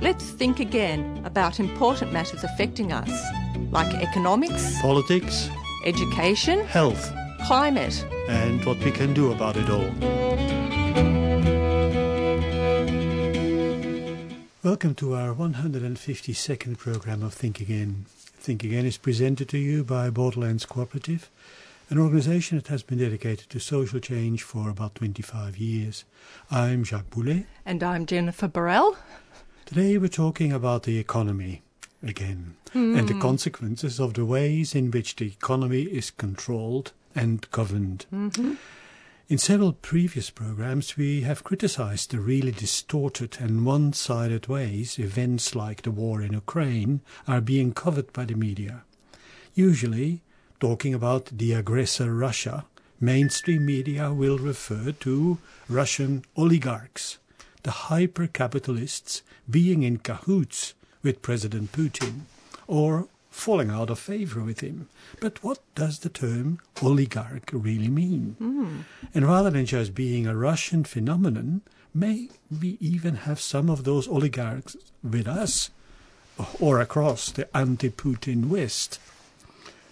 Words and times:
let's 0.00 0.30
think 0.30 0.60
again 0.60 1.22
about 1.24 1.58
important 1.58 2.12
matters 2.12 2.44
affecting 2.44 2.92
us, 2.92 3.10
like 3.70 3.92
economics, 3.94 4.80
politics, 4.80 5.48
education, 5.84 6.64
health, 6.66 7.12
climate, 7.46 8.04
and 8.28 8.64
what 8.64 8.78
we 8.84 8.90
can 8.90 9.14
do 9.14 9.32
about 9.32 9.56
it 9.56 9.70
all. 9.70 9.90
Welcome 14.62 14.94
to 14.96 15.14
our 15.14 15.34
152nd 15.34 16.76
program 16.76 17.22
of 17.22 17.32
Think 17.32 17.60
Again. 17.60 18.06
Think 18.08 18.64
Again 18.64 18.84
is 18.84 18.98
presented 18.98 19.48
to 19.50 19.58
you 19.58 19.84
by 19.84 20.10
Borderlands 20.10 20.66
Cooperative, 20.66 21.30
an 21.88 21.98
organization 21.98 22.58
that 22.58 22.66
has 22.66 22.82
been 22.82 22.98
dedicated 22.98 23.48
to 23.50 23.60
social 23.60 24.00
change 24.00 24.42
for 24.42 24.68
about 24.68 24.96
25 24.96 25.56
years. 25.56 26.04
I'm 26.50 26.82
Jacques 26.82 27.10
Boulet. 27.10 27.46
And 27.64 27.82
I'm 27.84 28.06
Jennifer 28.06 28.48
Burrell. 28.48 28.96
Today 29.66 29.98
we're 29.98 30.06
talking 30.06 30.52
about 30.52 30.84
the 30.84 30.96
economy 30.96 31.62
again 32.00 32.54
mm. 32.72 32.96
and 32.96 33.08
the 33.08 33.18
consequences 33.18 33.98
of 33.98 34.14
the 34.14 34.24
ways 34.24 34.76
in 34.76 34.92
which 34.92 35.16
the 35.16 35.26
economy 35.26 35.82
is 35.82 36.12
controlled 36.12 36.92
and 37.16 37.50
governed. 37.50 38.06
Mm-hmm. 38.14 38.54
In 39.28 39.38
several 39.38 39.72
previous 39.72 40.30
programs, 40.30 40.96
we 40.96 41.22
have 41.22 41.42
criticized 41.42 42.12
the 42.12 42.20
really 42.20 42.52
distorted 42.52 43.38
and 43.40 43.66
one 43.66 43.92
sided 43.92 44.46
ways 44.46 45.00
events 45.00 45.56
like 45.56 45.82
the 45.82 45.90
war 45.90 46.22
in 46.22 46.34
Ukraine 46.34 47.00
are 47.26 47.40
being 47.40 47.74
covered 47.74 48.12
by 48.12 48.24
the 48.24 48.36
media. 48.36 48.84
Usually, 49.52 50.22
talking 50.60 50.94
about 50.94 51.26
the 51.36 51.54
aggressor 51.54 52.14
Russia, 52.14 52.66
mainstream 53.00 53.66
media 53.66 54.12
will 54.12 54.38
refer 54.38 54.92
to 54.92 55.38
Russian 55.68 56.24
oligarchs 56.36 57.18
the 57.66 57.90
hyper 57.90 58.28
capitalists 58.28 59.22
being 59.50 59.82
in 59.82 59.96
cahoots 59.96 60.74
with 61.02 61.20
President 61.20 61.72
Putin 61.72 62.20
or 62.68 63.08
falling 63.28 63.70
out 63.70 63.90
of 63.90 63.98
favor 63.98 64.40
with 64.40 64.60
him. 64.60 64.88
But 65.18 65.42
what 65.42 65.58
does 65.74 65.98
the 65.98 66.08
term 66.08 66.60
oligarch 66.80 67.50
really 67.52 67.88
mean? 67.88 68.36
Mm. 68.40 68.84
And 69.12 69.26
rather 69.26 69.50
than 69.50 69.66
just 69.66 69.96
being 69.96 70.28
a 70.28 70.36
Russian 70.36 70.84
phenomenon, 70.84 71.62
may 71.92 72.28
we 72.48 72.78
even 72.80 73.16
have 73.26 73.40
some 73.40 73.68
of 73.68 73.82
those 73.82 74.06
oligarchs 74.06 74.76
with 75.02 75.26
us 75.26 75.70
or 76.60 76.80
across 76.80 77.32
the 77.32 77.48
anti 77.56 77.90
Putin 77.90 78.48
West? 78.48 79.00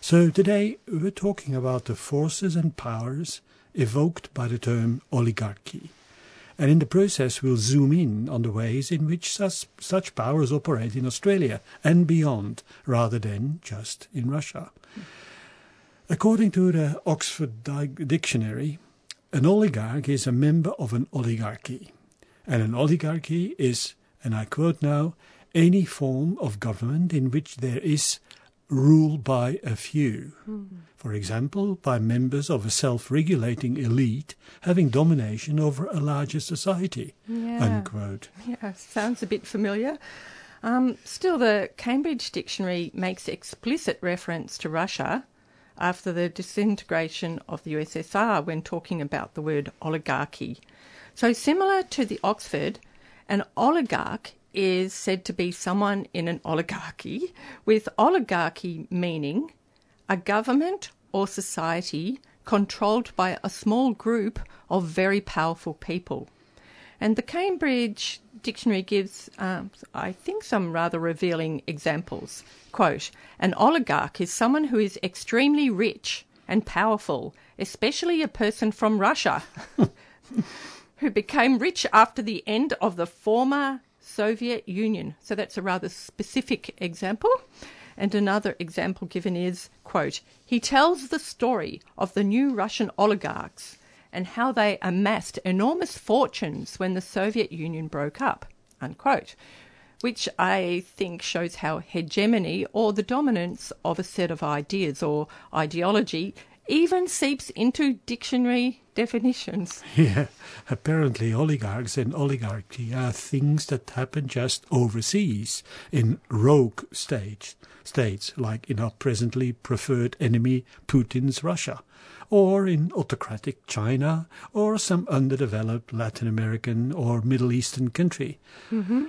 So 0.00 0.31
today 0.31 0.78
we're 0.86 1.11
talking 1.11 1.56
about 1.56 1.86
the 1.86 1.97
forces 1.97 2.55
and 2.55 2.77
powers 2.77 3.41
evoked 3.75 4.33
by 4.33 4.47
the 4.47 4.59
term 4.59 5.03
oligarchy 5.11 5.91
and 6.58 6.70
in 6.70 6.78
the 6.78 6.86
process 6.86 7.42
we'll 7.42 7.56
zoom 7.56 7.92
in 7.92 8.28
on 8.28 8.42
the 8.42 8.50
ways 8.50 8.91
in 8.91 9.06
which 9.06 9.33
such, 9.33 9.66
such 9.78 10.14
powers 10.14 10.52
operate 10.52 10.94
in 10.94 11.06
Australia 11.06 11.60
and 11.83 12.06
beyond, 12.06 12.62
rather 12.86 13.19
than 13.19 13.60
just 13.62 14.08
in 14.14 14.30
Russia. 14.30 14.70
According 16.08 16.50
to 16.52 16.70
the 16.70 17.00
Oxford 17.06 17.64
Dictionary, 18.06 18.78
an 19.32 19.47
oligarch 19.47 20.08
is 20.08 20.27
a 20.27 20.32
member 20.32 20.70
of 20.72 20.92
an 20.92 21.08
oligarchy, 21.12 21.91
and 22.47 22.62
an 22.62 22.75
oligarchy 22.75 23.55
is, 23.58 23.94
and 24.22 24.34
I 24.34 24.44
quote 24.44 24.82
now, 24.82 25.14
any 25.55 25.84
form 25.84 26.36
of 26.41 26.60
government 26.60 27.12
in 27.12 27.30
which 27.30 27.56
there 27.56 27.78
is 27.78 28.19
rule 28.75 29.19
by 29.19 29.58
a 29.62 29.77
few. 29.77 30.33
Mm-hmm. 30.48 30.77
For 30.97 31.12
example, 31.12 31.75
by 31.77 31.98
members 31.98 32.48
of 32.48 32.64
a 32.64 32.70
self 32.70 33.11
regulating 33.11 33.77
elite 33.77 34.34
having 34.62 34.89
domination 34.89 35.61
over 35.61 35.86
a 35.86 36.00
larger 36.00 36.41
society. 36.41 37.14
Yeah. 37.28 37.62
Unquote. 37.62 38.28
Yeah, 38.47 38.72
sounds 38.72 39.22
a 39.22 39.27
bit 39.27 39.47
familiar. 39.47 39.98
Um, 40.62 40.97
still, 41.05 41.36
the 41.36 41.69
Cambridge 41.77 42.31
Dictionary 42.33 42.91
makes 42.94 43.28
explicit 43.28 43.98
reference 44.00 44.56
to 44.58 44.70
Russia 44.70 45.27
after 45.77 46.11
the 46.11 46.31
disintegration 46.31 47.38
of 47.48 47.62
the 47.65 47.75
USSR 47.75 48.43
when 48.44 48.62
talking 48.62 49.03
about 49.03 49.34
the 49.34 49.43
word 49.43 49.71
oligarchy. 49.82 50.59
So, 51.15 51.34
similar 51.34 51.82
to 51.82 52.06
the 52.06 52.19
Oxford, 52.25 52.78
an 53.28 53.44
oligarch 53.56 54.32
is 54.54 54.94
said 54.94 55.25
to 55.25 55.32
be 55.32 55.50
someone 55.50 56.06
in 56.15 56.28
an 56.28 56.41
oligarchy, 56.44 57.34
with 57.65 57.88
oligarchy 57.98 58.87
meaning 58.88 59.53
a 60.09 60.16
government 60.16 60.91
or 61.12 61.26
society 61.26 62.20
controlled 62.44 63.15
by 63.16 63.38
a 63.42 63.50
small 63.50 63.92
group 63.92 64.38
of 64.70 64.84
very 64.84 65.20
powerful 65.20 65.75
people. 65.75 66.28
And 67.00 67.16
the 67.16 67.22
Cambridge 67.22 68.20
Dictionary 68.42 68.82
gives, 68.82 69.31
um, 69.38 69.70
I 69.94 70.12
think, 70.12 70.44
some 70.44 70.72
rather 70.72 70.98
revealing 70.98 71.62
examples. 71.66 72.44
Quote 72.72 73.10
An 73.38 73.54
oligarch 73.54 74.21
is 74.21 74.32
someone 74.32 74.65
who 74.65 74.78
is 74.78 74.98
extremely 75.03 75.71
rich 75.71 76.26
and 76.47 76.66
powerful, 76.66 77.34
especially 77.59 78.22
a 78.22 78.28
person 78.28 78.71
from 78.71 78.98
Russia, 78.98 79.42
who 80.98 81.10
became 81.10 81.59
rich 81.59 81.86
after 81.92 82.21
the 82.21 82.44
end 82.47 82.75
of 82.81 82.97
the 82.97 83.06
former 83.06 83.81
Soviet 84.14 84.69
Union. 84.69 85.16
So 85.20 85.34
that's 85.34 85.58
a 85.58 85.62
rather 85.62 85.88
specific 85.88 86.75
example. 86.78 87.30
And 87.97 88.14
another 88.14 88.56
example 88.58 89.06
given 89.06 89.36
is, 89.36 89.70
quote, 89.82 90.20
he 90.44 90.60
tells 90.60 91.08
the 91.08 91.19
story 91.19 91.80
of 91.98 92.14
the 92.14 92.24
new 92.24 92.54
Russian 92.54 92.91
oligarchs 92.97 93.78
and 94.12 94.26
how 94.26 94.53
they 94.53 94.78
amassed 94.80 95.38
enormous 95.38 95.98
fortunes 95.98 96.78
when 96.78 96.94
the 96.94 97.00
Soviet 97.00 97.50
Union 97.50 97.88
broke 97.88 98.20
up, 98.20 98.47
unquote, 98.80 99.34
which 100.00 100.28
I 100.38 100.84
think 100.86 101.22
shows 101.22 101.56
how 101.56 101.78
hegemony 101.78 102.66
or 102.72 102.92
the 102.92 103.03
dominance 103.03 103.72
of 103.84 103.98
a 103.98 104.04
set 104.04 104.30
of 104.30 104.42
ideas 104.42 105.03
or 105.03 105.26
ideology 105.53 106.34
even 106.66 107.08
seeps 107.08 107.50
into 107.50 107.94
dictionary 108.06 108.80
definitions. 108.94 109.82
Yeah, 109.97 110.26
apparently 110.70 111.32
oligarchs 111.32 111.98
and 111.98 112.14
oligarchy 112.14 112.94
are 112.94 113.12
things 113.12 113.66
that 113.66 113.91
happen 113.91 114.28
just 114.28 114.64
overseas 114.70 115.62
in 115.92 116.20
rogue 116.28 116.84
states, 116.92 117.56
states 117.84 118.32
like 118.36 118.70
in 118.70 118.80
our 118.80 118.91
presently 118.92 119.53
preferred 119.53 120.16
enemy 120.20 120.64
Putin's 120.86 121.44
Russia, 121.44 121.82
or 122.30 122.66
in 122.66 122.92
autocratic 122.92 123.66
China, 123.66 124.26
or 124.53 124.78
some 124.78 125.06
underdeveloped 125.10 125.92
Latin 125.92 126.28
American 126.28 126.92
or 126.92 127.20
Middle 127.20 127.53
Eastern 127.53 127.91
country. 127.91 128.38
Mm-hmm. 128.70 129.04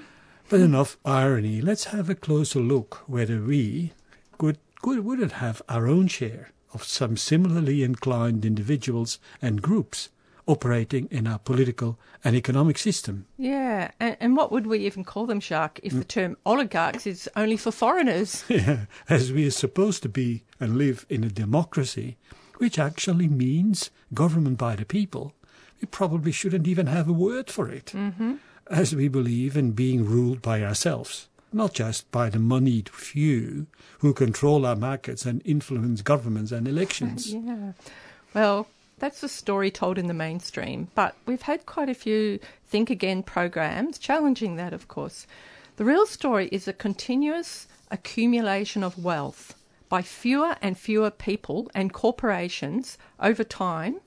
But 0.49 0.59
enough 0.59 0.97
irony. 1.03 1.61
Let's 1.61 1.85
have 1.85 2.09
a 2.09 2.15
closer 2.15 2.59
look 2.59 3.03
whether 3.07 3.41
we 3.41 3.93
could, 4.37 4.59
could 4.81 5.03
wouldn't 5.03 5.33
have 5.33 5.61
our 5.67 5.87
own 5.87 6.07
share 6.07 6.49
of 6.75 6.83
some 6.83 7.15
similarly 7.15 7.83
inclined 7.83 8.43
individuals 8.45 9.17
and 9.41 9.61
groups 9.61 10.09
operating 10.45 11.07
in 11.09 11.25
our 11.25 11.39
political 11.39 11.97
and 12.23 12.35
economic 12.35 12.77
system. 12.77 13.25
Yeah, 13.37 13.91
and, 13.99 14.17
and 14.19 14.37
what 14.37 14.51
would 14.51 14.67
we 14.67 14.79
even 14.79 15.03
call 15.05 15.25
them, 15.25 15.39
Jacques, 15.39 15.79
if 15.81 15.93
mm. 15.93 15.99
the 15.99 16.03
term 16.03 16.37
oligarchs 16.45 17.07
is 17.07 17.29
only 17.35 17.57
for 17.57 17.71
foreigners? 17.71 18.43
Yeah, 18.49 18.85
as 19.09 19.31
we 19.31 19.47
are 19.47 19.51
supposed 19.51 20.03
to 20.03 20.09
be 20.09 20.43
and 20.59 20.77
live 20.77 21.05
in 21.09 21.23
a 21.23 21.29
democracy, 21.29 22.17
which 22.57 22.77
actually 22.77 23.27
means 23.27 23.89
government 24.13 24.57
by 24.57 24.75
the 24.75 24.85
people, 24.85 25.33
we 25.81 25.87
probably 25.87 26.31
shouldn't 26.31 26.67
even 26.67 26.87
have 26.87 27.07
a 27.07 27.13
word 27.13 27.49
for 27.49 27.69
it, 27.69 27.93
mm-hmm. 27.95 28.35
as 28.69 28.93
we 28.93 29.07
believe 29.07 29.57
in 29.57 29.71
being 29.71 30.05
ruled 30.05 30.41
by 30.41 30.61
ourselves 30.61 31.29
not 31.55 31.73
just 31.73 32.11
by 32.11 32.29
the 32.29 32.37
moneyed 32.37 32.89
few 32.89 33.65
who 33.99 34.13
control 34.13 34.65
our 34.65 34.75
markets 34.75 35.25
and 35.25 35.41
influence 35.45 36.01
governments 36.01 36.51
and 36.51 36.67
elections. 36.67 37.33
yeah. 37.33 37.71
Well, 38.33 38.67
that's 38.99 39.21
the 39.21 39.29
story 39.29 39.71
told 39.71 39.97
in 39.97 40.07
the 40.07 40.13
mainstream, 40.13 40.89
but 40.95 41.15
we've 41.25 41.43
had 41.43 41.65
quite 41.65 41.87
a 41.87 41.93
few 41.93 42.39
Think 42.67 42.89
Again 42.89 43.23
programs 43.23 43.97
challenging 43.97 44.57
that, 44.57 44.73
of 44.73 44.89
course. 44.89 45.25
The 45.77 45.85
real 45.85 46.05
story 46.05 46.49
is 46.51 46.67
a 46.67 46.73
continuous 46.73 47.67
accumulation 47.89 48.83
of 48.83 49.01
wealth 49.01 49.55
by 49.87 50.01
fewer 50.01 50.57
and 50.61 50.77
fewer 50.77 51.09
people 51.09 51.71
and 51.73 51.93
corporations 51.93 52.97
over 53.19 53.45
time 53.45 54.01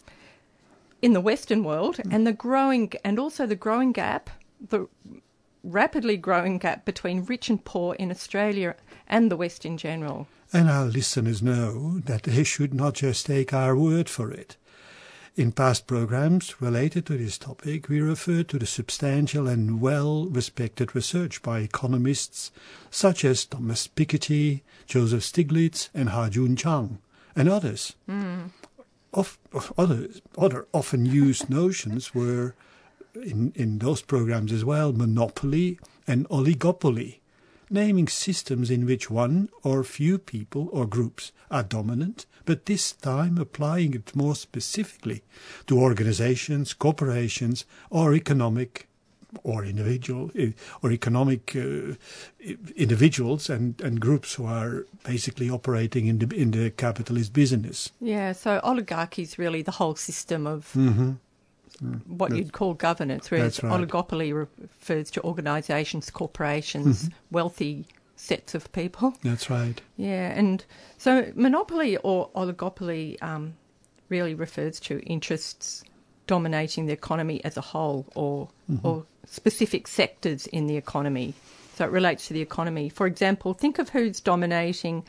in 1.01 1.15
the 1.15 1.21
Western 1.21 1.65
world, 1.65 1.97
mm. 1.97 2.13
and 2.13 2.27
the 2.27 2.33
growing 2.33 2.93
and 3.05 3.19
also 3.19 3.47
the 3.47 3.57
growing 3.57 3.93
gap, 3.93 4.29
the 4.69 4.87
rapidly 5.63 6.17
growing 6.17 6.59
gap 6.59 6.85
between 6.85 7.25
rich 7.25 7.49
and 7.49 7.65
poor 7.65 7.95
in 7.95 8.11
Australia 8.11 8.77
and 9.07 9.31
the 9.31 9.37
West 9.37 9.65
in 9.65 9.77
general. 9.77 10.27
And 10.53 10.69
our 10.71 10.87
listeners 10.87 11.43
know 11.43 12.01
that 12.01 12.23
they 12.23 12.45
should 12.45 12.73
not 12.73 12.95
just 12.95 13.27
take 13.27 13.53
our 13.53 13.77
word 13.77 14.09
for 14.09 14.31
it. 14.31 14.57
In 15.39 15.53
past 15.53 15.87
programs 15.87 16.61
related 16.61 17.07
to 17.07 17.17
this 17.17 17.39
topic, 17.39 17.89
we 17.89 18.01
referred 18.01 18.49
to 18.49 18.59
the 18.59 18.67
substantial 18.67 19.47
and 19.47 19.81
well 19.81 20.27
respected 20.27 20.97
research 20.97 21.43
by 21.43 21.61
economists 21.61 22.51
such 22.91 23.25
as 23.25 23.45
Thomas 23.45 23.87
Piketty, 23.87 24.63
Joseph 24.87 25.23
Stiglitz, 25.23 25.91
and 25.95 26.09
Ha-Joon 26.09 26.57
Chang, 26.57 26.99
and 27.37 27.49
others. 27.49 27.95
Mm. 28.11 28.51
Of, 29.15 29.39
of 29.53 29.73
other, 29.79 30.09
other 30.37 30.67
often 30.75 31.07
used 31.07 31.49
notions 31.49 32.13
were 32.13 32.57
in, 33.23 33.53
in 33.55 33.79
those 33.79 34.03
programs 34.03 34.53
as 34.53 34.65
well 34.65 34.93
monopoly 34.93 35.79
and 36.07 36.29
oligopoly, 36.29 37.21
naming 37.71 38.09
systems 38.09 38.71
in 38.71 38.87
which 38.87 39.11
one 39.11 39.49
or 39.63 39.85
few 39.85 40.19
people 40.19 40.69
or 40.73 40.87
groups 40.87 41.33
are 41.51 41.63
dominant, 41.63 42.27
but 42.45 42.67
this 42.67 42.93
time 42.93 43.39
applying 43.39 43.95
it 43.95 44.17
more 44.17 44.35
specifically 44.35 45.23
to 45.67 45.79
organizations, 45.79 46.73
corporations, 46.73 47.65
or 47.91 48.15
economic 48.15 48.89
or 49.43 49.65
individual 49.65 50.31
eh, 50.35 50.53
or 50.83 50.91
economic 50.91 51.55
uh, 51.55 51.95
individuals 52.77 53.51
and, 53.51 53.81
and 53.83 54.01
groups 54.01 54.35
who 54.35 54.47
are 54.47 54.87
basically 55.05 55.51
operating 55.51 56.07
in 56.07 56.19
the 56.19 56.35
in 56.35 56.51
the 56.51 56.71
capitalist 56.71 57.33
business. 57.33 57.91
Yeah, 58.01 58.33
so 58.33 58.61
oligarchy 58.63 59.23
is 59.23 59.39
really 59.39 59.63
the 59.63 59.73
whole 59.73 59.97
system 59.97 60.47
of 60.47 60.73
Mm-hmm. 60.75 61.13
What 62.07 62.35
you'd 62.35 62.53
call 62.53 62.75
governance, 62.75 63.31
whereas 63.31 63.63
right. 63.63 63.73
oligopoly 63.73 64.33
refers 64.35 65.11
to 65.13 65.23
organisations, 65.23 66.11
corporations, 66.11 67.05
Mm-hmm. 67.05 67.15
wealthy 67.31 67.87
sets 68.17 68.55
of 68.55 68.71
people. 68.73 69.15
That's 69.23 69.49
right. 69.49 69.81
Yeah, 69.97 70.33
and 70.37 70.65
so 70.97 71.31
monopoly 71.35 71.97
or 71.99 72.31
oligopoly 72.35 73.23
um, 73.23 73.55
really 74.09 74.35
refers 74.35 74.81
to 74.81 74.99
interests 75.01 75.85
dominating 76.27 76.87
the 76.87 76.93
economy 76.93 77.43
as 77.45 77.57
a 77.57 77.61
whole 77.63 78.07
or 78.15 78.49
or 78.83 79.07
specific 79.25 79.87
sectors 79.89 80.47
in 80.49 80.67
the 80.67 80.77
economy. 80.77 81.35
So 81.77 81.85
it 81.85 81.91
relates 81.91 82.27
to 82.29 82.35
the 82.35 82.41
economy. 82.43 82.89
For 82.89 83.07
example, 83.07 83.55
think 83.55 83.79
of 83.79 83.89
who's 83.91 84.21
dominating 84.21 85.05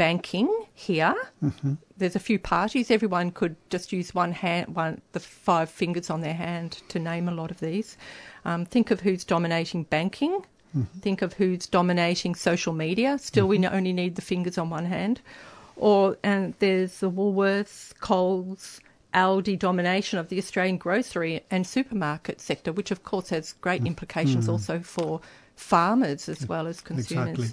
banking 0.00 0.48
here. 0.72 1.14
Mm-hmm. 1.44 1.74
There's 1.98 2.16
a 2.16 2.26
few 2.30 2.38
parties. 2.38 2.90
Everyone 2.90 3.30
could 3.30 3.54
just 3.68 3.92
use 3.92 4.14
one 4.14 4.32
hand, 4.32 4.74
one 4.74 5.02
the 5.12 5.20
five 5.20 5.68
fingers 5.68 6.08
on 6.08 6.22
their 6.22 6.32
hand 6.32 6.80
to 6.88 6.98
name 6.98 7.28
a 7.28 7.34
lot 7.34 7.50
of 7.50 7.60
these. 7.60 7.98
Um, 8.46 8.64
think 8.64 8.90
of 8.90 9.02
who's 9.02 9.24
dominating 9.24 9.82
banking. 9.82 10.40
Mm-hmm. 10.74 11.00
Think 11.00 11.20
of 11.20 11.34
who's 11.34 11.66
dominating 11.66 12.34
social 12.34 12.72
media. 12.72 13.18
Still, 13.18 13.46
we 13.46 13.58
mm-hmm. 13.58 13.74
only 13.74 13.92
need 13.92 14.16
the 14.16 14.22
fingers 14.22 14.56
on 14.56 14.70
one 14.70 14.86
hand. 14.86 15.20
Or 15.76 16.16
and 16.22 16.54
there's 16.60 17.00
the 17.00 17.10
Woolworths, 17.10 17.92
Coles, 18.00 18.80
Aldi 19.12 19.58
domination 19.58 20.18
of 20.18 20.30
the 20.30 20.38
Australian 20.38 20.78
grocery 20.78 21.42
and 21.50 21.66
supermarket 21.66 22.40
sector, 22.40 22.72
which 22.72 22.90
of 22.90 23.02
course 23.02 23.28
has 23.28 23.52
great 23.60 23.84
implications 23.84 24.48
also 24.48 24.80
for 24.80 25.20
farmers 25.60 26.28
as 26.28 26.46
well 26.48 26.66
as 26.66 26.80
consumers. 26.80 27.28
Exactly. 27.28 27.48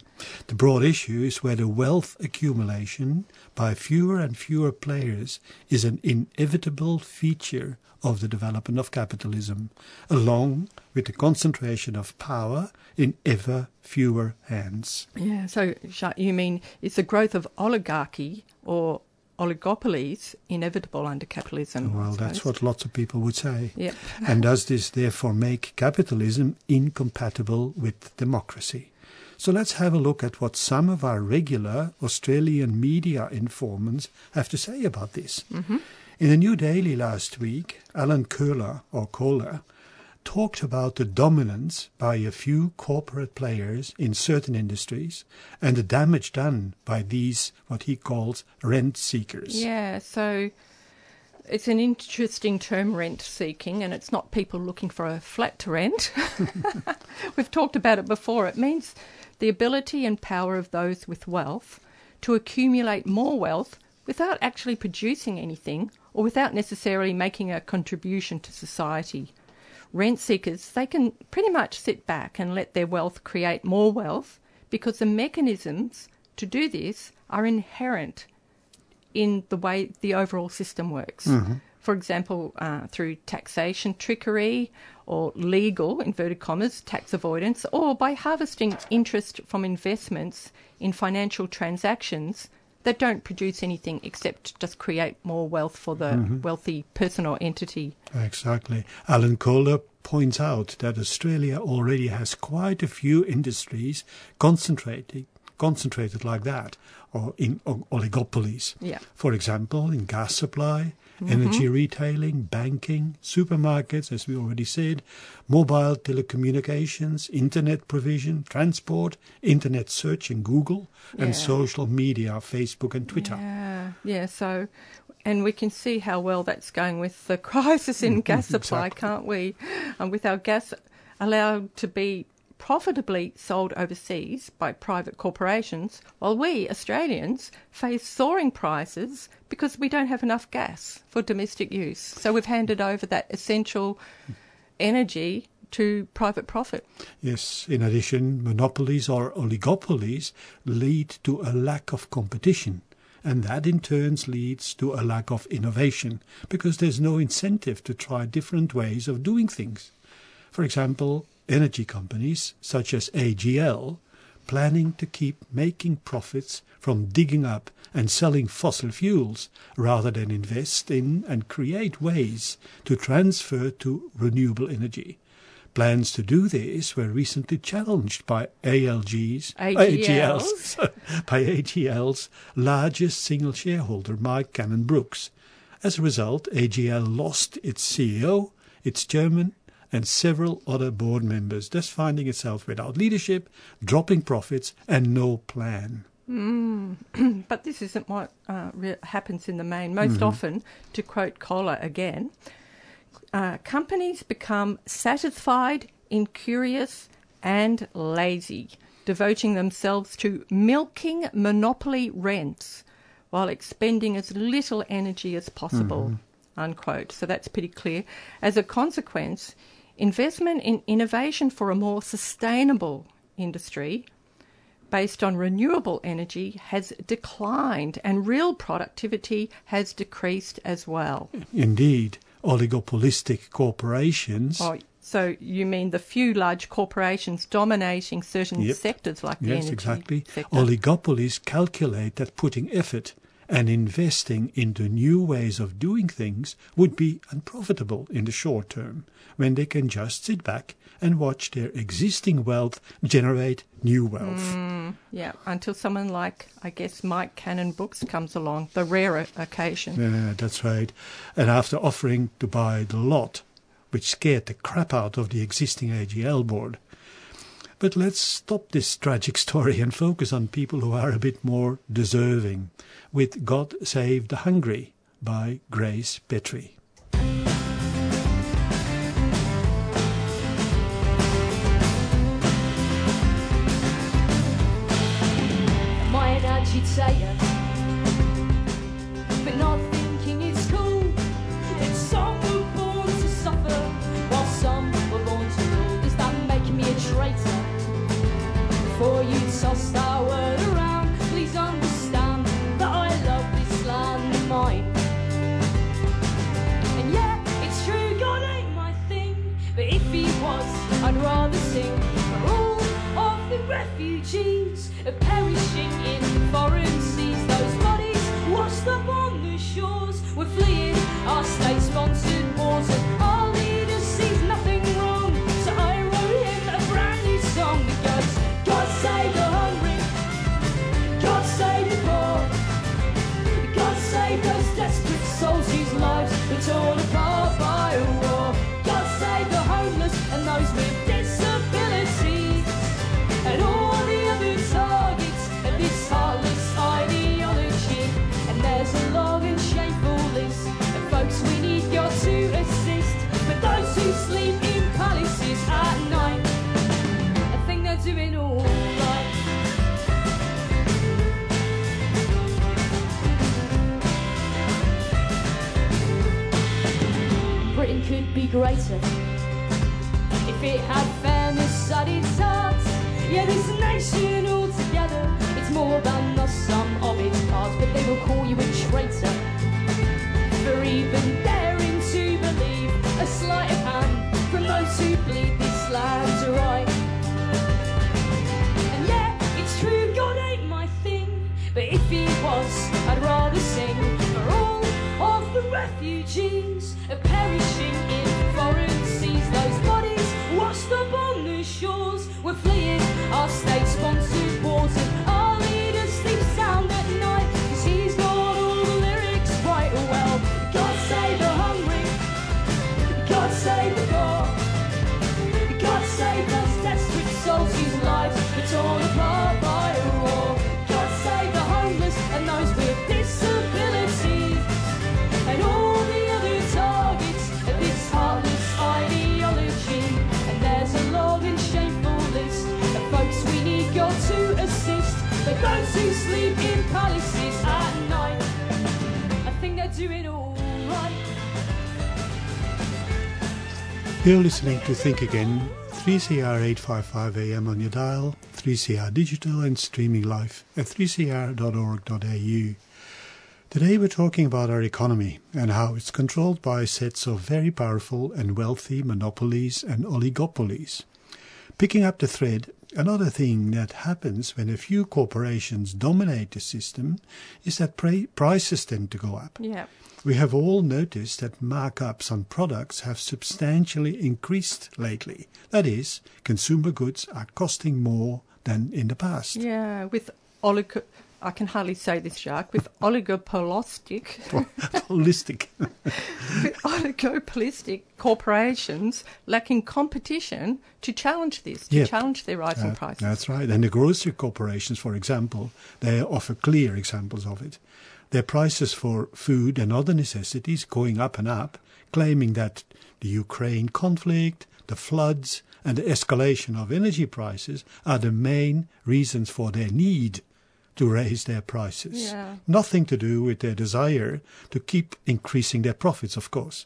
The 0.47 0.55
broad 0.55 0.83
issue 0.83 1.21
is 1.21 1.43
whether 1.43 1.67
wealth 1.67 2.15
accumulation 2.19 3.25
by 3.53 3.73
fewer 3.73 4.19
and 4.19 4.37
fewer 4.37 4.71
players 4.71 5.39
is 5.69 5.83
an 5.83 5.99
inevitable 6.03 6.99
feature 6.99 7.77
of 8.03 8.21
the 8.21 8.27
development 8.27 8.79
of 8.79 8.91
capitalism, 8.91 9.69
along 10.09 10.69
with 10.93 11.05
the 11.05 11.13
concentration 11.13 11.95
of 11.95 12.17
power 12.17 12.71
in 12.95 13.15
ever 13.25 13.67
fewer 13.81 14.35
hands. 14.45 15.07
Yeah, 15.15 15.47
so 15.47 15.73
you 16.15 16.33
mean 16.33 16.61
it's 16.81 16.95
the 16.95 17.03
growth 17.03 17.35
of 17.35 17.47
oligarchy 17.57 18.45
or 18.63 19.01
oligopolies 19.39 20.35
inevitable 20.49 21.05
under 21.05 21.25
capitalism? 21.25 21.91
Oh, 21.93 21.99
well, 21.99 22.11
that's 22.13 22.43
what 22.43 22.63
lots 22.63 22.85
of 22.85 22.93
people 22.93 23.21
would 23.21 23.35
say. 23.35 23.71
Yep. 23.75 23.95
and 24.27 24.43
does 24.43 24.65
this 24.65 24.89
therefore 24.89 25.33
make 25.33 25.73
capitalism 25.75 26.55
incompatible 26.67 27.73
with 27.75 28.15
democracy? 28.17 28.91
So 29.37 29.51
let's 29.51 29.73
have 29.73 29.93
a 29.93 29.99
look 29.99 30.23
at 30.23 30.41
what 30.41 30.55
some 30.55 30.89
of 30.89 31.03
our 31.03 31.21
regular 31.21 31.93
Australian 32.01 32.79
media 32.79 33.29
informants 33.31 34.09
have 34.31 34.49
to 34.49 34.57
say 34.57 34.83
about 34.83 35.13
this. 35.13 35.43
Mm-hmm. 35.53 35.77
In 36.19 36.29
the 36.29 36.37
New 36.37 36.55
Daily 36.55 36.95
last 36.95 37.39
week, 37.39 37.81
Alan 37.93 38.25
Kohler, 38.25 38.81
or 38.91 39.05
Kohler, 39.05 39.61
talked 40.27 40.61
about 40.61 40.95
the 40.95 41.05
dominance 41.05 41.89
by 41.97 42.17
a 42.17 42.31
few 42.31 42.73
corporate 42.75 43.33
players 43.33 43.93
in 43.97 44.13
certain 44.13 44.55
industries 44.55 45.23
and 45.61 45.77
the 45.77 45.81
damage 45.81 46.33
done 46.33 46.73
by 46.83 47.01
these, 47.01 47.53
what 47.67 47.83
he 47.83 47.95
calls 47.95 48.43
rent 48.61 48.97
seekers. 48.97 49.63
Yeah, 49.63 49.99
so 49.99 50.51
it's 51.47 51.69
an 51.69 51.79
interesting 51.79 52.59
term, 52.59 52.93
rent 52.93 53.21
seeking, 53.21 53.81
and 53.81 53.93
it's 53.93 54.11
not 54.11 54.31
people 54.31 54.59
looking 54.59 54.89
for 54.89 55.05
a 55.05 55.21
flat 55.21 55.57
to 55.59 55.71
rent. 55.71 56.11
We've 57.37 57.49
talked 57.49 57.77
about 57.77 57.97
it 57.97 58.05
before. 58.05 58.47
It 58.47 58.57
means 58.57 58.95
the 59.39 59.47
ability 59.47 60.05
and 60.05 60.19
power 60.19 60.57
of 60.57 60.71
those 60.71 61.07
with 61.07 61.25
wealth 61.29 61.79
to 62.23 62.35
accumulate 62.35 63.05
more 63.05 63.39
wealth 63.39 63.79
without 64.05 64.37
actually 64.41 64.75
producing 64.75 65.39
anything 65.39 65.89
or 66.13 66.21
without 66.21 66.53
necessarily 66.53 67.13
making 67.13 67.49
a 67.49 67.61
contribution 67.61 68.41
to 68.41 68.51
society. 68.51 69.31
Rent 69.97 70.19
seekers, 70.19 70.71
they 70.71 70.85
can 70.85 71.11
pretty 71.31 71.49
much 71.49 71.79
sit 71.79 72.05
back 72.05 72.39
and 72.39 72.53
let 72.53 72.73
their 72.73 72.85
wealth 72.87 73.23
create 73.23 73.63
more 73.63 73.91
wealth 73.91 74.39
because 74.69 74.99
the 74.99 75.05
mechanisms 75.05 76.07
to 76.35 76.45
do 76.45 76.69
this 76.69 77.11
are 77.29 77.45
inherent 77.45 78.27
in 79.13 79.43
the 79.49 79.57
way 79.57 79.91
the 80.01 80.13
overall 80.13 80.49
system 80.49 80.91
works. 80.91 81.27
For 81.79 81.93
example, 81.93 82.53
uh, 82.57 82.87
through 82.87 83.15
taxation 83.25 83.95
trickery 83.97 84.71
or 85.05 85.31
legal, 85.35 86.01
inverted 86.01 86.39
commas, 86.39 86.81
tax 86.81 87.13
avoidance, 87.13 87.65
or 87.71 87.95
by 87.95 88.13
harvesting 88.13 88.77
interest 88.89 89.39
from 89.47 89.63
investments 89.65 90.51
in 90.79 90.91
financial 90.91 91.47
transactions 91.47 92.49
that 92.87 92.99
don't 92.99 93.25
produce 93.25 93.63
anything 93.63 93.99
except 94.01 94.57
just 94.61 94.77
create 94.77 95.17
more 95.25 95.45
wealth 95.45 95.75
for 95.75 95.93
the 95.93 96.11
mm-hmm. 96.11 96.39
wealthy 96.39 96.85
person 96.93 97.25
or 97.25 97.37
entity. 97.41 97.93
Exactly. 98.15 98.85
Alan 99.09 99.35
Kohler 99.35 99.79
points 100.03 100.39
out 100.39 100.77
that 100.79 100.97
Australia 100.97 101.57
already 101.57 102.07
has 102.07 102.33
quite 102.33 102.81
a 102.81 102.87
few 102.87 103.25
industries 103.25 104.05
concentrated, 104.39 105.25
concentrated 105.57 106.23
like 106.23 106.43
that, 106.43 106.77
or 107.11 107.33
in 107.37 107.59
oligopolies. 107.91 108.75
Yeah. 108.79 108.99
For 109.13 109.33
example, 109.33 109.91
in 109.91 110.05
gas 110.05 110.33
supply, 110.33 110.93
Mm-hmm. 111.19 111.31
energy 111.33 111.67
retailing, 111.67 112.43
banking, 112.43 113.17
supermarkets, 113.23 114.11
as 114.11 114.27
we 114.27 114.35
already 114.35 114.65
said, 114.65 115.01
mobile 115.47 115.95
telecommunications, 115.95 117.27
internet 117.31 117.87
provision, 117.87 118.43
transport, 118.47 119.17
internet 119.41 119.89
search 119.89 120.29
in 120.29 120.43
Google, 120.43 120.87
and 121.17 121.35
social 121.35 121.87
media, 121.87 122.33
Facebook 122.33 122.93
and 122.93 123.07
Twitter. 123.07 123.35
Yeah, 123.35 123.91
yeah. 124.03 124.25
So, 124.27 124.67
and 125.25 125.43
we 125.43 125.51
can 125.51 125.69
see 125.71 125.99
how 125.99 126.19
well 126.19 126.43
that's 126.43 126.69
going 126.71 126.99
with 126.99 127.25
the 127.27 127.37
crisis 127.51 128.03
in 128.03 128.21
gas 128.21 128.47
supply, 128.55 128.87
Exactly. 128.87 129.07
can't 129.09 129.25
we? 129.25 129.55
And 129.99 130.11
with 130.11 130.25
our 130.25 130.37
gas 130.37 130.73
allowed 131.19 131.75
to 131.77 131.87
be 131.87 132.25
profitably 132.57 133.33
sold 133.35 133.73
overseas 133.73 134.49
by 134.49 134.71
private 134.71 135.17
corporations, 135.17 136.01
while 136.19 136.37
we 136.37 136.69
Australians 136.69 137.51
face 137.71 138.07
soaring 138.07 138.51
prices 138.51 139.29
because 139.49 139.79
we 139.79 139.89
don't 139.89 140.07
have 140.07 140.23
enough 140.23 140.49
gas 140.51 141.03
for 141.07 141.21
domestic 141.21 141.71
use. 141.71 141.99
So 141.99 142.33
we've 142.33 142.45
handed 142.45 142.81
over 142.81 143.05
that 143.05 143.27
essential 143.29 143.99
energy 144.79 145.47
to 145.71 146.07
private 146.13 146.47
profit. 146.47 146.85
Yes, 147.21 147.65
in 147.67 147.81
addition, 147.81 148.43
monopolies 148.43 149.09
or 149.09 149.31
oligopolies 149.31 150.31
lead 150.65 151.17
to 151.23 151.41
a 151.41 151.51
lack 151.51 151.91
of 151.93 152.09
competition. 152.09 152.81
And 153.23 153.43
that 153.43 153.67
in 153.67 153.81
turn 153.81 154.15
leads 154.27 154.73
to 154.75 154.93
a 154.93 155.03
lack 155.03 155.31
of 155.31 155.47
innovation 155.47 156.21
because 156.47 156.77
there's 156.77 157.01
no 157.01 157.17
incentive 157.17 157.83
to 157.83 157.93
try 157.93 158.25
different 158.25 158.73
ways 158.73 159.07
of 159.07 159.23
doing 159.23 159.49
things. 159.49 159.91
For 160.51 160.63
example, 160.63 161.25
energy 161.49 161.85
companies 161.85 162.53
such 162.61 162.93
as 162.93 163.09
AGL 163.11 163.97
planning 164.47 164.93
to 164.93 165.05
keep 165.05 165.45
making 165.51 165.97
profits 165.97 166.61
from 166.79 167.07
digging 167.07 167.45
up 167.45 167.69
and 167.93 168.09
selling 168.09 168.47
fossil 168.47 168.91
fuels 168.91 169.49
rather 169.75 170.09
than 170.11 170.31
invest 170.31 170.89
in 170.89 171.23
and 171.27 171.47
create 171.47 172.01
ways 172.01 172.57
to 172.85 172.95
transfer 172.95 173.69
to 173.69 174.11
renewable 174.17 174.69
energy. 174.69 175.19
Plans 175.73 176.11
to 176.13 176.23
do 176.23 176.47
this 176.47 176.95
were 176.95 177.09
recently 177.09 177.57
challenged 177.57 178.25
by 178.25 178.47
ALG's, 178.63 179.53
AGL's. 179.59 180.75
by 181.27 181.43
AGL's 181.43 182.29
largest 182.55 183.21
single 183.21 183.53
shareholder, 183.53 184.17
Mike 184.17 184.53
Cannon 184.53 184.83
Brookes. 184.85 185.29
As 185.83 185.99
a 185.99 186.01
result, 186.01 186.47
AGL 186.51 187.05
lost 187.15 187.59
its 187.61 187.85
CEO, 187.85 188.51
its 188.83 189.05
chairman, 189.05 189.53
and 189.91 190.07
several 190.07 190.61
other 190.67 190.91
board 190.91 191.23
members, 191.23 191.69
thus 191.69 191.89
finding 191.89 192.27
itself 192.27 192.67
without 192.67 192.97
leadership, 192.97 193.49
dropping 193.83 194.21
profits, 194.21 194.73
and 194.87 195.13
no 195.13 195.37
plan. 195.47 196.05
But 197.47 197.63
this 197.63 197.81
isn't 197.81 198.09
what 198.09 198.31
uh, 198.49 198.71
re- 198.73 198.97
happens 199.03 199.47
in 199.47 199.57
the 199.57 199.63
main. 199.63 199.95
Most 199.95 200.21
often, 200.21 200.61
to 200.93 201.01
quote 201.01 201.39
Kohler 201.39 201.77
again, 201.81 202.31
uh, 203.31 203.57
companies 203.63 204.23
become 204.23 204.77
satisfied, 204.85 205.89
incurious, 206.09 207.07
and 207.41 207.87
lazy, 207.93 208.71
devoting 209.05 209.53
themselves 209.53 210.17
to 210.17 210.45
milking 210.49 211.29
monopoly 211.33 212.09
rents 212.09 212.83
while 213.29 213.47
expending 213.47 214.17
as 214.17 214.35
little 214.35 214.83
energy 214.89 215.35
as 215.35 215.47
possible. 215.49 216.17
Unquote. 216.57 217.11
So 217.11 217.25
that's 217.25 217.47
pretty 217.47 217.67
clear. 217.67 218.03
As 218.41 218.57
a 218.57 218.63
consequence, 218.63 219.55
Investment 219.97 220.61
in 220.63 220.83
innovation 220.87 221.49
for 221.49 221.71
a 221.71 221.75
more 221.75 222.01
sustainable 222.01 223.07
industry 223.37 224.05
based 224.89 225.23
on 225.23 225.35
renewable 225.35 225.99
energy 226.03 226.59
has 226.67 226.93
declined 227.07 227.99
and 228.03 228.27
real 228.27 228.53
productivity 228.53 229.49
has 229.65 229.93
decreased 229.93 230.59
as 230.63 230.87
well. 230.87 231.29
Indeed, 231.53 232.19
oligopolistic 232.43 233.49
corporations. 233.49 234.61
Oh, 234.61 234.77
so 235.01 235.35
you 235.39 235.65
mean 235.65 235.89
the 235.89 235.99
few 235.99 236.33
large 236.33 236.69
corporations 236.69 237.45
dominating 237.45 238.21
certain 238.23 238.61
Yep. 238.61 238.75
sectors 238.75 239.23
like 239.23 239.39
the 239.39 239.47
yes, 239.49 239.65
energy 239.65 239.73
exactly. 239.73 240.23
sector? 240.27 240.55
Oligopolies 240.55 241.43
calculate 241.43 242.15
that 242.17 242.35
putting 242.35 242.71
effort 242.71 243.13
and 243.49 243.69
investing 243.69 244.51
into 244.55 244.89
new 244.89 245.23
ways 245.23 245.59
of 245.59 245.79
doing 245.79 246.07
things 246.07 246.55
would 246.75 246.95
be 246.95 247.21
unprofitable 247.29 248.07
in 248.09 248.25
the 248.25 248.31
short 248.31 248.69
term 248.69 249.05
when 249.37 249.55
they 249.55 249.65
can 249.65 249.87
just 249.87 250.25
sit 250.25 250.43
back 250.43 250.75
and 251.01 251.19
watch 251.19 251.51
their 251.51 251.69
existing 251.69 252.43
wealth 252.43 252.81
generate 253.03 253.63
new 253.83 254.05
wealth. 254.05 254.53
Mm, 254.55 254.95
yeah, 255.11 255.33
until 255.45 255.73
someone 255.73 256.09
like 256.09 256.47
I 256.63 256.71
guess 256.71 257.03
Mike 257.03 257.35
Cannon 257.35 257.71
Brookes 257.71 258.03
comes 258.03 258.35
along, 258.35 258.69
the 258.73 258.83
rare 258.83 259.27
occasion. 259.37 259.95
Yeah, 259.99 260.33
that's 260.35 260.63
right. 260.63 260.91
And 261.35 261.49
after 261.49 261.77
offering 261.77 262.31
to 262.39 262.47
buy 262.47 262.83
the 262.83 262.97
lot, 262.97 263.43
which 263.91 264.09
scared 264.09 264.47
the 264.47 264.53
crap 264.53 264.93
out 264.93 265.17
of 265.17 265.29
the 265.29 265.41
existing 265.41 265.89
AGL 265.89 266.45
board. 266.45 266.77
But 267.79 267.95
let's 267.95 268.19
stop 268.19 268.71
this 268.71 268.97
tragic 268.97 269.37
story 269.37 269.79
and 269.79 269.93
focus 269.93 270.33
on 270.33 270.47
people 270.47 270.79
who 270.79 270.93
are 270.93 271.11
a 271.11 271.19
bit 271.19 271.43
more 271.43 271.77
deserving, 271.91 272.71
with 273.13 273.45
God 273.45 273.75
Save 273.83 274.29
the 274.29 274.37
Hungry 274.37 274.93
by 275.21 275.59
Grace 275.69 276.19
Petrie. 276.27 276.73
Refugees 313.77 314.91
perishing 315.19 315.91
in 316.13 316.21
foreign 316.51 317.01
seas. 317.01 317.41
Those 317.47 317.75
bodies 317.83 318.23
washed 318.49 318.87
up 318.87 319.07
on 319.07 319.43
the 319.43 319.57
shores 319.57 320.17
were 320.35 320.45
fleeing 320.45 320.95
our 321.27 321.43
state-sponsored 321.43 322.57
wars. 322.57 323.26
Of 395.83 396.01
are 397.09 397.17
perishing 397.17 397.95
in 398.17 398.27
foreign 398.55 399.05
seas. 399.05 399.47
Those 399.51 399.79
bodies 399.87 400.33
washed 400.55 400.91
up 400.91 401.13
on 401.13 401.43
the 401.45 401.63
shores 401.63 402.27
We're 402.43 402.53
fleeing 402.53 403.01
our 403.31 403.49
state-sponsored 403.49 404.46
sleep 436.27 436.57
in 436.57 436.83
palaces 436.91 437.63
at 437.63 438.09
night, 438.09 438.41
I 439.45 439.51
think 439.59 439.77
they're 439.77 439.87
doing 439.87 440.27
all 440.27 440.55
right. 440.87 441.13
You're 444.23 444.43
listening 444.43 444.79
to 444.81 444.93
Think 444.93 445.21
Again, 445.21 445.69
3CR 445.89 446.61
855 446.61 447.37
AM 447.37 447.67
on 447.67 447.79
your 447.79 447.89
dial, 447.89 448.35
3CR 448.55 449.13
digital 449.13 449.61
and 449.61 449.77
streaming 449.77 450.23
live 450.23 450.63
at 450.75 450.85
3cr.org.au. 450.85 452.75
Today 453.69 453.97
we're 453.97 454.07
talking 454.07 454.45
about 454.45 454.69
our 454.69 454.81
economy 454.81 455.39
and 455.53 455.71
how 455.71 455.95
it's 455.95 456.11
controlled 456.11 456.61
by 456.61 456.85
sets 456.85 457.27
of 457.27 457.39
very 457.39 457.71
powerful 457.71 458.31
and 458.31 458.57
wealthy 458.57 459.03
monopolies 459.03 459.83
and 459.83 460.05
oligopolies. 460.05 461.03
Picking 461.77 462.03
up 462.03 462.19
the 462.19 462.27
thread, 462.27 462.71
another 462.95 463.29
thing 463.29 463.71
that 463.71 463.91
happens 463.91 464.55
when 464.55 464.69
a 464.69 464.77
few 464.77 465.05
corporations 465.05 465.93
dominate 465.93 466.51
the 466.51 466.59
system 466.59 467.17
is 467.63 467.77
that 467.77 467.97
pra- 467.97 468.27
prices 468.35 468.85
tend 468.85 469.11
to 469.11 469.17
go 469.17 469.35
up. 469.35 469.57
Yeah. 469.61 469.85
We 470.23 470.33
have 470.35 470.53
all 470.53 470.81
noticed 470.81 471.39
that 471.39 471.61
markups 471.61 472.31
on 472.31 472.45
products 472.45 473.01
have 473.01 473.19
substantially 473.19 474.19
increased 474.25 474.97
lately. 474.97 475.47
That 475.69 475.85
is, 475.85 476.21
consumer 476.43 476.91
goods 476.91 477.27
are 477.33 477.47
costing 477.55 478.01
more 478.03 478.41
than 478.63 478.91
in 478.93 479.07
the 479.07 479.15
past. 479.15 479.55
Yeah, 479.55 480.05
with 480.05 480.29
oligo, 480.63 481.03
I 481.41 481.51
can 481.51 481.67
hardly 481.67 481.93
say 481.93 482.19
this, 482.19 482.37
Jacques, 482.39 482.73
with 482.73 482.87
oligopolistic, 482.99 484.25
Holistic. 485.07 485.67
oligopolistic 486.83 488.01
corporations 488.17 489.23
lacking 489.45 489.83
competition 489.83 490.79
to 491.01 491.11
challenge 491.13 491.63
this, 491.63 491.87
to 491.89 491.97
Yep. 491.97 492.09
challenge 492.09 492.43
their 492.45 492.57
rising 492.57 492.91
Uh, 492.91 492.95
prices. 492.95 493.21
That's 493.21 493.47
right. 493.49 493.69
And 493.69 493.83
the 493.83 493.89
grocery 493.89 494.31
corporations, 494.31 494.99
for 494.99 495.15
example, 495.15 495.71
they 495.99 496.21
offer 496.21 496.55
clear 496.55 496.95
examples 496.95 497.45
of 497.45 497.61
it. 497.61 497.77
Their 498.31 498.43
prices 498.43 498.93
for 498.93 499.29
food 499.33 499.77
and 499.79 499.93
other 499.93 500.13
necessities 500.13 500.85
going 500.85 501.19
up 501.19 501.37
and 501.37 501.47
up, 501.47 501.77
claiming 502.11 502.53
that 502.53 502.83
the 503.21 503.29
Ukraine 503.29 503.89
conflict, 503.89 504.65
the 504.87 504.95
floods, 504.95 505.61
and 505.85 505.97
the 505.97 506.03
escalation 506.03 506.75
of 506.75 506.91
energy 506.91 507.25
prices 507.25 507.85
are 508.05 508.17
the 508.19 508.31
main 508.31 508.87
reasons 509.05 509.49
for 509.49 509.71
their 509.71 509.89
need 509.89 510.41
to 510.97 511.09
raise 511.09 511.45
their 511.45 511.61
prices. 511.61 512.31
Yeah. 512.31 512.55
Nothing 512.67 513.05
to 513.05 513.17
do 513.17 513.43
with 513.43 513.59
their 513.59 513.75
desire 513.75 514.41
to 514.71 514.79
keep 514.79 515.15
increasing 515.25 515.81
their 515.83 515.93
profits, 515.93 516.37
of 516.37 516.51
course. 516.51 516.85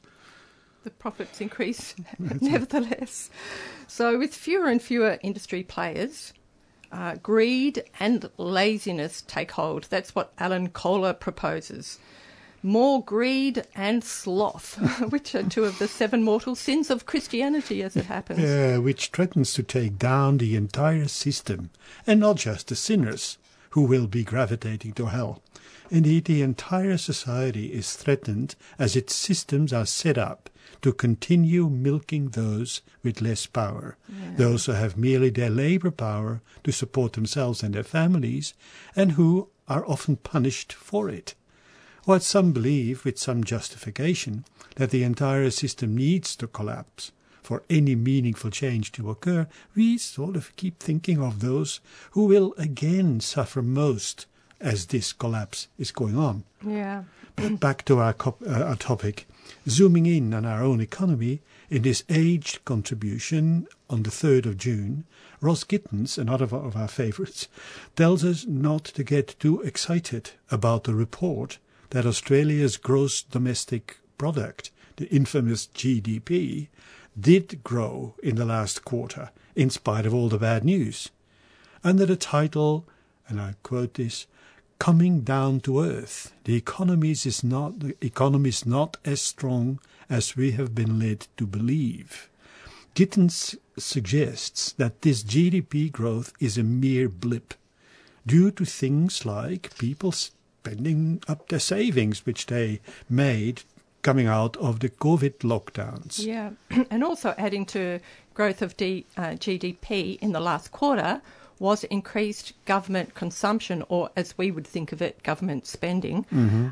the 0.84 0.90
profits 0.90 1.42
increase 1.42 1.96
nevertheless. 2.20 3.30
So, 3.88 4.18
with 4.18 4.34
fewer 4.34 4.68
and 4.68 4.82
fewer 4.82 5.18
industry 5.22 5.64
players, 5.64 6.34
uh, 6.92 7.16
greed 7.24 7.84
and 8.00 8.30
laziness 8.38 9.22
take 9.28 9.52
hold. 9.52 9.86
That's 9.90 10.14
what 10.16 10.34
Alan 10.40 10.70
Kohler 10.70 11.14
proposes. 11.14 12.00
More 12.64 13.04
greed 13.04 13.64
and 13.76 14.04
sloth, 14.04 14.76
which 15.10 15.34
are 15.34 15.44
two 15.44 15.64
of 15.66 15.80
the 15.80 15.88
seven 15.88 16.22
mortal 16.24 16.56
sins 16.56 16.90
of 16.92 17.06
Christianity 17.08 17.82
as 17.82 17.96
it 17.96 18.06
happens. 18.06 18.40
Yeah, 18.42 18.78
which 18.78 19.08
threatens 19.08 19.54
to 19.54 19.64
take 19.64 19.98
down 19.98 20.38
the 20.38 20.56
entire 20.56 21.08
system, 21.08 21.72
and 22.06 22.20
not 22.20 22.36
just 22.38 22.68
the 22.68 22.76
sinners, 22.76 23.38
who 23.72 23.84
will 23.84 24.08
be 24.08 24.24
gravitating 24.24 24.94
to 24.94 25.08
hell. 25.08 25.42
Indeed, 25.90 26.26
the 26.26 26.42
entire 26.42 26.98
society 26.98 27.74
is 27.74 27.94
threatened 27.94 28.56
as 28.80 28.96
its 28.96 29.14
systems 29.14 29.74
are 29.74 29.86
set 29.86 30.18
up 30.18 30.50
to 30.82 30.94
continue 30.94 31.70
milking 31.70 32.30
those 32.30 32.82
with 33.04 33.22
less 33.22 33.46
power, 33.46 33.98
those 34.38 34.66
who 34.66 34.72
have 34.72 34.98
merely 34.98 35.30
their 35.30 35.50
labor 35.50 35.92
power 35.92 36.42
to 36.64 36.72
support 36.72 37.14
themselves 37.14 37.62
and 37.62 37.76
their 37.76 37.84
families, 37.84 38.54
and 38.96 39.14
who 39.14 39.50
are 39.68 39.86
often 39.86 40.16
punished 40.16 40.72
for 40.72 41.10
it. 41.10 41.36
What 42.06 42.24
some 42.24 42.52
believe, 42.52 43.06
with 43.06 43.20
some 43.20 43.44
justification, 43.44 44.46
that 44.76 44.90
the 44.90 45.04
entire 45.04 45.52
system 45.52 45.96
needs 45.96 46.36
to 46.38 46.48
collapse 46.48 47.12
for 47.42 47.64
any 47.70 47.96
meaningful 47.96 48.52
change 48.52 48.92
to 48.94 49.10
occur, 49.10 49.48
we 49.76 49.98
sort 49.98 50.36
of 50.36 50.56
keep 50.56 50.80
thinking 50.80 51.22
of 51.22 51.40
those 51.40 51.80
who 52.12 52.26
will 52.26 52.54
again 52.58 53.20
suffer 53.20 53.62
most 53.62 54.26
as 54.60 54.88
this 54.88 55.12
collapse 55.12 55.68
is 55.78 55.92
going 55.92 56.18
on. 56.18 56.44
Yeah. 56.66 57.04
But 57.36 57.60
back 57.60 57.86
to 57.86 58.00
our, 58.00 58.16
uh, 58.46 58.64
our 58.64 58.76
topic, 58.76 59.28
zooming 59.68 60.06
in 60.06 60.34
on 60.34 60.46
our 60.46 60.64
own 60.64 60.82
economy, 60.82 61.42
in 61.70 61.82
this 61.84 62.04
aged 62.10 62.64
contribution 62.66 63.66
on 63.90 64.04
the 64.04 64.10
3rd 64.10 64.46
of 64.46 64.58
June, 64.58 65.06
Ross 65.40 65.64
Gittins, 65.64 66.18
another 66.18 66.44
of 66.44 66.76
our 66.76 66.88
favourites, 66.88 67.48
tells 67.96 68.24
us 68.24 68.46
not 68.46 68.84
to 68.84 69.04
get 69.04 69.40
too 69.40 69.62
excited 69.62 70.32
about 70.52 70.84
the 70.84 70.94
report 70.94 71.58
that 71.90 72.06
Australia's 72.06 72.78
gross 72.78 73.24
domestic 73.24 73.98
product, 74.18 74.70
the 74.98 75.08
infamous 75.08 75.68
GDP, 75.68 76.68
did 77.22 77.64
grow 77.64 78.16
in 78.24 78.36
the 78.36 78.46
last 78.46 78.84
quarter, 78.84 79.30
in 79.56 79.70
spite 79.70 80.06
of 80.06 80.14
all 80.14 80.30
the 80.30 80.38
bad 80.38 80.66
news. 80.66 81.10
Under 81.84 82.06
the 82.06 82.16
title, 82.16 82.86
and 83.28 83.40
I 83.40 83.56
quote 83.64 83.94
this, 83.94 84.28
coming 84.80 85.22
down 85.22 85.60
to 85.60 85.80
earth. 85.80 86.34
The 86.46 86.56
economy 86.56 87.12
is 87.12 87.44
not 87.44 87.80
the 87.80 87.96
economy 88.02 88.50
is 88.50 88.66
not 88.66 88.98
as 89.06 89.22
strong 89.22 89.80
as 90.10 90.36
we 90.36 90.54
have 90.54 90.74
been 90.74 91.00
led 91.00 91.28
to 91.38 91.46
believe. 91.46 92.30
Gittins 92.96 93.56
suggests 93.78 94.74
that 94.74 95.04
this 95.04 95.24
GDP 95.24 95.92
growth 95.92 96.34
is 96.40 96.58
a 96.58 96.64
mere 96.64 97.08
blip 97.08 97.54
due 98.26 98.52
to 98.52 98.66
things 98.66 99.26
like 99.26 99.78
people 99.78 100.12
spending 100.12 101.22
up 101.28 101.48
their 101.48 101.60
savings 101.60 102.26
which 102.26 102.48
they 102.48 102.82
made 103.10 103.62
coming 104.02 104.28
out 104.28 104.58
of 104.58 104.80
the 104.80 104.90
COVID 104.90 105.40
lockdowns. 105.40 106.24
Yeah, 106.24 106.52
and 106.90 107.04
also 107.04 107.34
adding 107.38 107.66
to 107.68 108.00
growth 108.34 108.62
of 108.62 108.76
D, 108.78 109.06
uh, 109.18 109.32
GDP 109.32 110.18
in 110.20 110.32
the 110.32 110.40
last 110.40 110.72
quarter 110.72 111.22
was 111.60 111.84
increased 111.86 112.54
government 112.66 113.14
consumption, 113.14 113.84
or 113.88 114.10
as 114.16 114.36
we 114.36 114.50
would 114.50 114.66
think 114.66 114.92
of 114.92 115.00
it, 115.00 115.22
government 115.22 115.68
spending. 115.68 116.26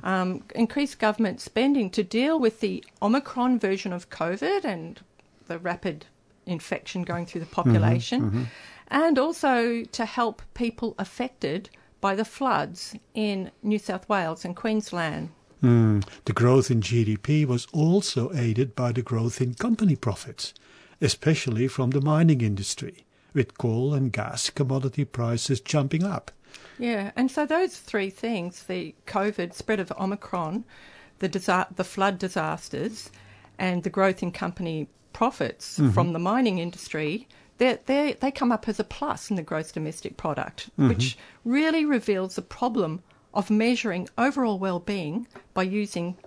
Um, 0.03 0.43
increased 0.55 0.97
government 0.97 1.39
spending 1.41 1.91
to 1.91 2.03
deal 2.03 2.39
with 2.39 2.59
the 2.59 2.83
Omicron 2.99 3.59
version 3.59 3.93
of 3.93 4.09
COVID 4.09 4.65
and 4.65 4.99
the 5.47 5.59
rapid 5.59 6.07
infection 6.47 7.03
going 7.03 7.27
through 7.27 7.41
the 7.41 7.47
population, 7.47 8.47
and 8.87 9.19
also 9.19 9.83
to 9.83 10.05
help 10.05 10.41
people 10.55 10.95
affected 10.97 11.69
by 12.01 12.15
the 12.15 12.25
floods 12.25 12.95
in 13.13 13.51
New 13.61 13.77
South 13.77 14.09
Wales 14.09 14.43
and 14.43 14.55
Queensland. 14.55 15.29
Mm. 15.63 16.05
The 16.25 16.33
growth 16.33 16.71
in 16.71 16.81
GDP 16.81 17.45
was 17.45 17.67
also 17.73 18.31
aided 18.33 18.75
by 18.75 18.91
the 18.91 19.01
growth 19.01 19.41
in 19.41 19.55
company 19.55 19.95
profits, 19.95 20.53
especially 21.01 21.67
from 21.67 21.91
the 21.91 22.01
mining 22.01 22.41
industry, 22.41 23.05
with 23.33 23.57
coal 23.57 23.93
and 23.93 24.11
gas 24.11 24.49
commodity 24.49 25.05
prices 25.05 25.59
jumping 25.59 26.03
up. 26.03 26.31
Yeah, 26.77 27.11
and 27.15 27.29
so 27.29 27.45
those 27.45 27.77
three 27.77 28.09
things 28.09 28.63
the 28.63 28.95
COVID, 29.05 29.53
spread 29.53 29.79
of 29.79 29.91
Omicron, 29.99 30.63
the, 31.19 31.27
disa- 31.27 31.67
the 31.75 31.83
flood 31.83 32.17
disasters, 32.17 33.11
and 33.57 33.83
the 33.83 33.89
growth 33.89 34.23
in 34.23 34.31
company 34.31 34.87
profits 35.11 35.79
from 35.93 36.13
the 36.13 36.19
mining 36.19 36.59
industry. 36.59 37.27
They 37.57 37.77
they 37.87 38.13
they 38.13 38.31
come 38.31 38.53
up 38.53 38.69
as 38.69 38.79
a 38.79 38.85
plus 38.85 39.29
in 39.29 39.35
the 39.35 39.43
gross 39.43 39.73
domestic 39.73 40.15
product, 40.15 40.69
which 40.77 41.17
really 41.43 41.83
reveals 41.83 42.35
the 42.35 42.41
problem 42.41 43.03
of 43.33 43.49
measuring 43.49 44.09
overall 44.17 44.57
well-being 44.57 45.27
by 45.53 45.63
using 45.63 46.17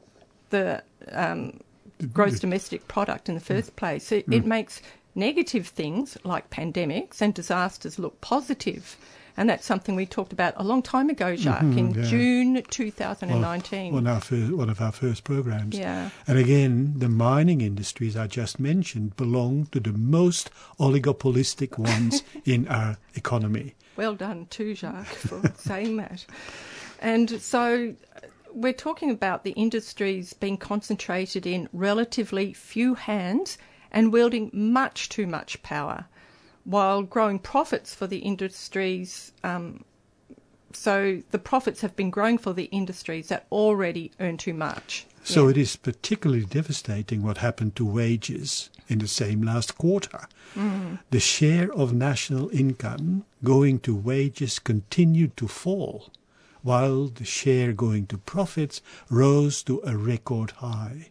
the 0.51 0.83
um, 1.11 1.61
gross 2.12 2.38
domestic 2.41 2.87
product 2.88 3.29
in 3.29 3.35
the 3.35 3.41
first 3.41 3.73
mm. 3.73 3.77
place. 3.77 4.12
It, 4.12 4.29
mm. 4.29 4.37
it 4.37 4.47
makes 4.47 4.83
negative 5.15 5.67
things 5.67 6.17
like 6.25 6.51
pandemics 6.51 7.21
and 7.21 7.35
disasters 7.35 7.99
look 7.99 8.21
positive. 8.21 8.97
And 9.37 9.49
that's 9.49 9.65
something 9.65 9.97
we 9.97 10.05
talked 10.05 10.33
about 10.35 10.53
a 10.57 10.62
long 10.62 10.83
time 10.83 11.09
ago, 11.09 11.37
Jacques, 11.37 11.62
mm-hmm, 11.62 11.79
in 11.79 11.95
yeah. 11.95 12.03
June 12.03 12.62
2019. 12.69 13.95
One, 13.95 14.07
our 14.07 14.21
first, 14.21 14.53
one 14.53 14.69
of 14.69 14.81
our 14.81 14.93
first 14.93 15.25
programs. 15.25 15.77
Yeah. 15.79 16.11
And 16.27 16.38
again, 16.38 16.95
the 16.99 17.09
mining 17.09 17.62
industries 17.62 18.15
I 18.15 18.27
just 18.27 18.61
mentioned 18.61 19.17
belong 19.17 19.67
to 19.73 19.81
the 19.81 19.93
most 19.93 20.51
oligopolistic 20.79 21.79
ones 21.79 22.23
in 22.45 22.69
our 22.69 22.99
economy. 23.15 23.75
Well 23.97 24.15
done, 24.15 24.47
too, 24.51 24.75
Jacques, 24.75 25.07
for 25.07 25.41
saying 25.57 25.97
that. 25.97 26.27
And 27.03 27.43
so 27.43 27.95
uh, 28.17 28.21
we're 28.55 28.73
talking 28.73 29.11
about 29.11 29.43
the 29.43 29.51
industries 29.51 30.33
being 30.33 30.57
concentrated 30.57 31.47
in 31.47 31.69
relatively 31.73 32.53
few 32.55 32.95
hands 32.95 33.59
and 33.91 34.12
wielding 34.12 34.51
much 34.55 35.09
too 35.09 35.27
much 35.27 35.62
power, 35.62 36.07
while 36.65 37.03
growing 37.03 37.38
profits 37.41 37.95
for 37.95 38.07
the 38.07 38.19
industries. 38.19 39.33
Um, 39.43 39.85
so 40.73 41.23
the 41.33 41.38
profits 41.38 41.81
have 41.83 41.95
been 41.97 42.09
growing 42.09 42.38
for 42.38 42.55
the 42.55 42.65
industries 42.67 43.29
that 43.29 43.47
already 43.51 44.12
earn 44.21 44.38
too 44.38 44.55
much. 44.55 45.07
So 45.25 45.45
Yeah. 45.45 45.51
it 45.51 45.59
is 45.59 45.77
particularly 45.77 46.45
devastating 46.47 47.23
what 47.23 47.38
happened 47.38 47.77
to 47.77 47.85
wages 47.85 48.71
in 48.88 49.01
the 49.01 49.09
same 49.09 49.43
last 49.43 49.77
quarter. 49.77 50.27
The 51.11 51.21
share 51.21 51.73
of 51.73 51.93
national 51.93 52.49
income 52.51 53.25
going 53.43 53.81
to 53.81 53.95
wages 53.95 54.59
continued 54.59 55.37
to 55.37 55.49
fall, 55.49 56.11
while 56.62 57.07
the 57.07 57.25
share 57.25 57.72
going 57.72 58.07
to 58.07 58.18
profits 58.18 58.81
rose 59.11 59.62
to 59.64 59.81
a 59.85 59.96
record 59.96 60.53
high. 60.53 61.11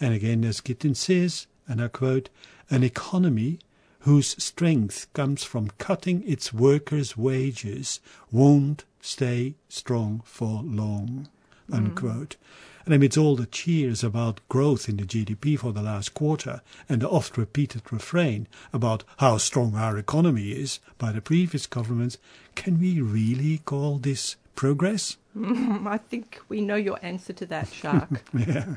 And 0.00 0.14
again, 0.14 0.44
as 0.44 0.60
Gittins 0.60 0.96
says, 0.96 1.46
and 1.66 1.82
I 1.82 1.88
quote, 1.88 2.28
an 2.70 2.82
economy 2.82 3.58
whose 4.00 4.42
strength 4.42 5.12
comes 5.12 5.44
from 5.44 5.70
cutting 5.78 6.22
its 6.26 6.52
workers' 6.52 7.16
wages 7.16 8.00
won't 8.30 8.84
stay 9.00 9.54
strong 9.68 10.22
for 10.24 10.62
long. 10.62 11.28
Mm. 11.70 11.76
Unquote. 11.76 12.36
And 12.84 12.94
amidst 12.94 13.18
all 13.18 13.36
the 13.36 13.44
cheers 13.44 14.02
about 14.02 14.40
growth 14.48 14.88
in 14.88 14.96
the 14.96 15.04
GDP 15.04 15.58
for 15.58 15.72
the 15.72 15.82
last 15.82 16.14
quarter 16.14 16.62
and 16.88 17.02
the 17.02 17.08
oft 17.08 17.36
repeated 17.36 17.82
refrain 17.92 18.48
about 18.72 19.04
how 19.18 19.36
strong 19.36 19.74
our 19.74 19.98
economy 19.98 20.52
is 20.52 20.80
by 20.96 21.12
the 21.12 21.20
previous 21.20 21.66
governments, 21.66 22.16
can 22.54 22.80
we 22.80 23.02
really 23.02 23.58
call 23.58 23.98
this 23.98 24.36
progress? 24.58 25.16
Mm, 25.36 25.86
I 25.86 25.98
think 25.98 26.40
we 26.48 26.60
know 26.60 26.74
your 26.74 26.98
answer 27.00 27.32
to 27.32 27.46
that, 27.46 27.68
Jacques. 27.72 28.20
Yeah. 28.34 28.74